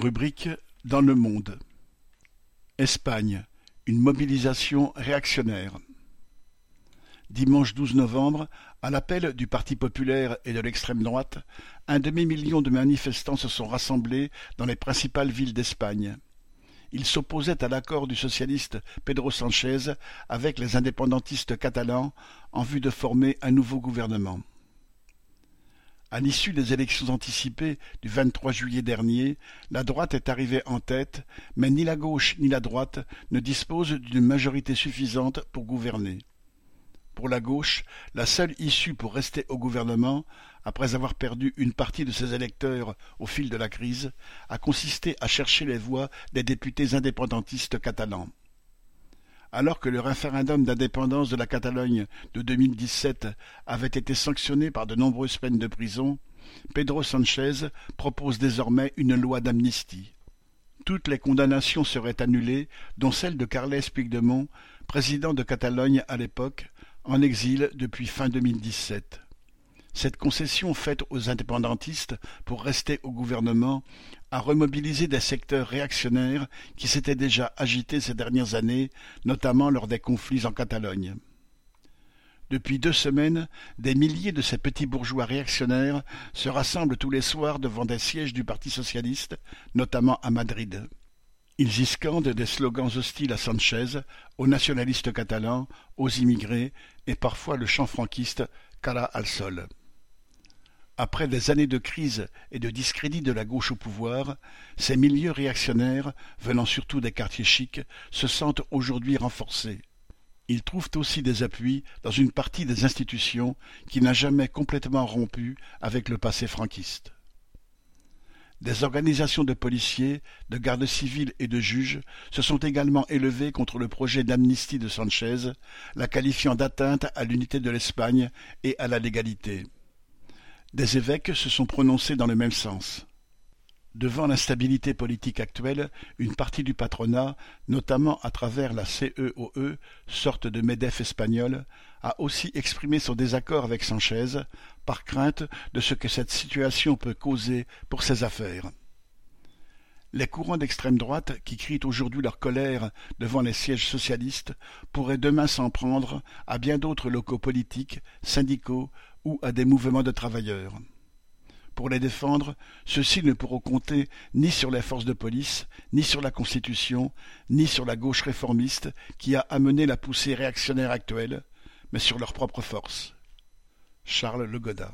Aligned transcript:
Rubrique 0.00 0.48
dans 0.86 1.02
le 1.02 1.14
monde. 1.14 1.58
Espagne. 2.78 3.44
Une 3.84 4.00
mobilisation 4.00 4.94
réactionnaire. 4.96 5.76
Dimanche 7.28 7.74
12 7.74 7.96
novembre, 7.96 8.48
à 8.80 8.88
l'appel 8.88 9.34
du 9.34 9.46
Parti 9.46 9.76
populaire 9.76 10.38
et 10.46 10.54
de 10.54 10.60
l'extrême 10.60 11.02
droite, 11.02 11.36
un 11.86 12.00
demi-million 12.00 12.62
de 12.62 12.70
manifestants 12.70 13.36
se 13.36 13.48
sont 13.48 13.68
rassemblés 13.68 14.30
dans 14.56 14.64
les 14.64 14.74
principales 14.74 15.30
villes 15.30 15.52
d'Espagne. 15.52 16.16
Ils 16.92 17.04
s'opposaient 17.04 17.62
à 17.62 17.68
l'accord 17.68 18.06
du 18.06 18.16
socialiste 18.16 18.78
Pedro 19.04 19.30
Sánchez 19.30 19.92
avec 20.30 20.58
les 20.58 20.76
indépendantistes 20.76 21.58
catalans 21.58 22.14
en 22.52 22.62
vue 22.62 22.80
de 22.80 22.88
former 22.88 23.36
un 23.42 23.50
nouveau 23.50 23.80
gouvernement. 23.80 24.40
À 26.12 26.18
l'issue 26.18 26.52
des 26.52 26.72
élections 26.72 27.08
anticipées 27.10 27.78
du 28.02 28.08
23 28.08 28.50
juillet 28.50 28.82
dernier, 28.82 29.38
la 29.70 29.84
droite 29.84 30.12
est 30.12 30.28
arrivée 30.28 30.60
en 30.66 30.80
tête, 30.80 31.22
mais 31.54 31.70
ni 31.70 31.84
la 31.84 31.94
gauche 31.94 32.36
ni 32.40 32.48
la 32.48 32.58
droite 32.58 32.98
ne 33.30 33.38
disposent 33.38 33.92
d'une 33.92 34.20
majorité 34.20 34.74
suffisante 34.74 35.38
pour 35.52 35.66
gouverner. 35.66 36.18
Pour 37.14 37.28
la 37.28 37.38
gauche, 37.38 37.84
la 38.14 38.26
seule 38.26 38.56
issue 38.58 38.94
pour 38.94 39.14
rester 39.14 39.44
au 39.48 39.56
gouvernement, 39.56 40.24
après 40.64 40.96
avoir 40.96 41.14
perdu 41.14 41.54
une 41.56 41.74
partie 41.74 42.04
de 42.04 42.10
ses 42.10 42.34
électeurs 42.34 42.96
au 43.20 43.26
fil 43.26 43.48
de 43.48 43.56
la 43.56 43.68
crise, 43.68 44.10
a 44.48 44.58
consisté 44.58 45.14
à 45.20 45.28
chercher 45.28 45.64
les 45.64 45.78
voix 45.78 46.10
des 46.32 46.42
députés 46.42 46.94
indépendantistes 46.94 47.78
catalans. 47.78 48.28
Alors 49.52 49.80
que 49.80 49.88
le 49.88 49.98
référendum 49.98 50.64
d'indépendance 50.64 51.28
de 51.28 51.36
la 51.36 51.46
Catalogne 51.46 52.06
de 52.34 52.42
2017 52.42 53.26
avait 53.66 53.88
été 53.88 54.14
sanctionné 54.14 54.70
par 54.70 54.86
de 54.86 54.94
nombreuses 54.94 55.38
peines 55.38 55.58
de 55.58 55.66
prison, 55.66 56.18
Pedro 56.72 57.02
Sanchez 57.02 57.68
propose 57.96 58.38
désormais 58.38 58.92
une 58.96 59.16
loi 59.16 59.40
d'amnistie. 59.40 60.14
Toutes 60.86 61.08
les 61.08 61.18
condamnations 61.18 61.84
seraient 61.84 62.22
annulées, 62.22 62.68
dont 62.96 63.12
celle 63.12 63.36
de 63.36 63.44
Carles 63.44 63.82
Puigdemont, 63.92 64.48
président 64.86 65.34
de 65.34 65.42
Catalogne 65.42 66.04
à 66.06 66.16
l'époque, 66.16 66.70
en 67.04 67.20
exil 67.20 67.70
depuis 67.74 68.06
fin 68.06 68.28
2017. 68.28 69.20
Cette 69.92 70.16
concession 70.16 70.72
faite 70.72 71.02
aux 71.10 71.30
indépendantistes 71.30 72.14
pour 72.44 72.62
rester 72.62 73.00
au 73.02 73.10
gouvernement 73.10 73.82
a 74.30 74.38
remobilisé 74.38 75.08
des 75.08 75.20
secteurs 75.20 75.66
réactionnaires 75.66 76.46
qui 76.76 76.88
s'étaient 76.88 77.16
déjà 77.16 77.52
agités 77.56 78.00
ces 78.00 78.14
dernières 78.14 78.54
années, 78.54 78.90
notamment 79.24 79.70
lors 79.70 79.88
des 79.88 79.98
conflits 79.98 80.46
en 80.46 80.52
Catalogne. 80.52 81.16
Depuis 82.50 82.80
deux 82.80 82.92
semaines, 82.92 83.48
des 83.78 83.94
milliers 83.94 84.32
de 84.32 84.42
ces 84.42 84.58
petits 84.58 84.86
bourgeois 84.86 85.24
réactionnaires 85.24 86.02
se 86.32 86.48
rassemblent 86.48 86.96
tous 86.96 87.10
les 87.10 87.20
soirs 87.20 87.60
devant 87.60 87.84
des 87.84 87.98
sièges 87.98 88.32
du 88.32 88.42
Parti 88.42 88.70
socialiste, 88.70 89.36
notamment 89.74 90.18
à 90.22 90.30
Madrid. 90.30 90.88
Ils 91.58 91.80
y 91.80 91.86
scandent 91.86 92.28
des 92.28 92.46
slogans 92.46 92.90
hostiles 92.96 93.32
à 93.32 93.36
Sanchez, 93.36 94.00
aux 94.38 94.46
nationalistes 94.46 95.12
catalans, 95.12 95.68
aux 95.96 96.08
immigrés 96.08 96.72
et 97.06 97.14
parfois 97.14 97.56
le 97.56 97.66
chant 97.66 97.86
franquiste 97.86 98.42
Cala 98.82 99.04
al 99.04 99.26
sol. 99.26 99.68
Après 101.02 101.28
des 101.28 101.50
années 101.50 101.66
de 101.66 101.78
crise 101.78 102.28
et 102.52 102.58
de 102.58 102.68
discrédit 102.68 103.22
de 103.22 103.32
la 103.32 103.46
gauche 103.46 103.72
au 103.72 103.74
pouvoir, 103.74 104.36
ces 104.76 104.98
milieux 104.98 105.30
réactionnaires, 105.30 106.12
venant 106.42 106.66
surtout 106.66 107.00
des 107.00 107.10
quartiers 107.10 107.42
chics, 107.42 107.80
se 108.10 108.26
sentent 108.26 108.60
aujourd'hui 108.70 109.16
renforcés. 109.16 109.80
Ils 110.48 110.62
trouvent 110.62 110.90
aussi 110.96 111.22
des 111.22 111.42
appuis 111.42 111.84
dans 112.02 112.10
une 112.10 112.30
partie 112.30 112.66
des 112.66 112.84
institutions 112.84 113.56
qui 113.88 114.02
n'a 114.02 114.12
jamais 114.12 114.46
complètement 114.46 115.06
rompu 115.06 115.56
avec 115.80 116.10
le 116.10 116.18
passé 116.18 116.46
franquiste. 116.46 117.14
Des 118.60 118.84
organisations 118.84 119.44
de 119.44 119.54
policiers, 119.54 120.20
de 120.50 120.58
gardes 120.58 120.84
civils 120.84 121.32
et 121.38 121.48
de 121.48 121.60
juges 121.60 122.02
se 122.30 122.42
sont 122.42 122.58
également 122.58 123.06
élevées 123.08 123.52
contre 123.52 123.78
le 123.78 123.88
projet 123.88 124.22
d'amnistie 124.22 124.78
de 124.78 124.88
Sanchez, 124.88 125.52
la 125.94 126.08
qualifiant 126.08 126.56
d'atteinte 126.56 127.06
à 127.14 127.24
l'unité 127.24 127.58
de 127.58 127.70
l'Espagne 127.70 128.28
et 128.64 128.76
à 128.78 128.86
la 128.86 128.98
légalité. 128.98 129.64
Des 130.72 130.96
évêques 130.96 131.32
se 131.34 131.48
sont 131.48 131.66
prononcés 131.66 132.14
dans 132.14 132.28
le 132.28 132.36
même 132.36 132.52
sens. 132.52 133.06
Devant 133.96 134.28
l'instabilité 134.28 134.94
politique 134.94 135.40
actuelle, 135.40 135.90
une 136.18 136.36
partie 136.36 136.62
du 136.62 136.74
patronat, 136.74 137.36
notamment 137.66 138.20
à 138.22 138.30
travers 138.30 138.72
la 138.72 138.84
CEOE, 138.84 139.50
e, 139.56 139.78
sorte 140.06 140.46
de 140.46 140.60
MEDEF 140.60 141.00
espagnol, 141.00 141.64
a 142.02 142.14
aussi 142.20 142.52
exprimé 142.54 143.00
son 143.00 143.16
désaccord 143.16 143.64
avec 143.64 143.82
Sanchez, 143.82 144.42
par 144.86 145.04
crainte 145.04 145.42
de 145.74 145.80
ce 145.80 145.94
que 145.94 146.06
cette 146.06 146.30
situation 146.30 146.94
peut 146.94 147.14
causer 147.14 147.66
pour 147.88 148.04
ses 148.04 148.22
affaires. 148.22 148.70
Les 150.12 150.26
courants 150.26 150.56
d'extrême 150.56 150.98
droite, 150.98 151.38
qui 151.44 151.56
crient 151.56 151.80
aujourd'hui 151.84 152.20
leur 152.20 152.40
colère 152.40 152.90
devant 153.20 153.42
les 153.42 153.52
sièges 153.52 153.86
socialistes, 153.86 154.54
pourraient 154.92 155.18
demain 155.18 155.46
s'en 155.46 155.70
prendre 155.70 156.22
à 156.48 156.58
bien 156.58 156.78
d'autres 156.78 157.10
locaux 157.10 157.38
politiques, 157.38 158.00
syndicaux 158.22 158.90
ou 159.24 159.38
à 159.42 159.52
des 159.52 159.64
mouvements 159.64 160.02
de 160.02 160.10
travailleurs. 160.10 160.74
Pour 161.76 161.88
les 161.88 162.00
défendre, 162.00 162.56
ceux-ci 162.84 163.22
ne 163.22 163.32
pourront 163.32 163.60
compter 163.60 164.08
ni 164.34 164.50
sur 164.50 164.72
les 164.72 164.82
forces 164.82 165.04
de 165.04 165.12
police, 165.12 165.68
ni 165.92 166.02
sur 166.02 166.20
la 166.20 166.32
Constitution, 166.32 167.12
ni 167.48 167.68
sur 167.68 167.84
la 167.84 167.94
gauche 167.94 168.22
réformiste 168.22 168.90
qui 169.16 169.36
a 169.36 169.46
amené 169.48 169.86
la 169.86 169.96
poussée 169.96 170.34
réactionnaire 170.34 170.90
actuelle, 170.90 171.44
mais 171.92 172.00
sur 172.00 172.18
leurs 172.18 172.32
propres 172.32 172.62
forces. 172.62 173.14
Charles 174.04 174.44
Legoda 174.44 174.92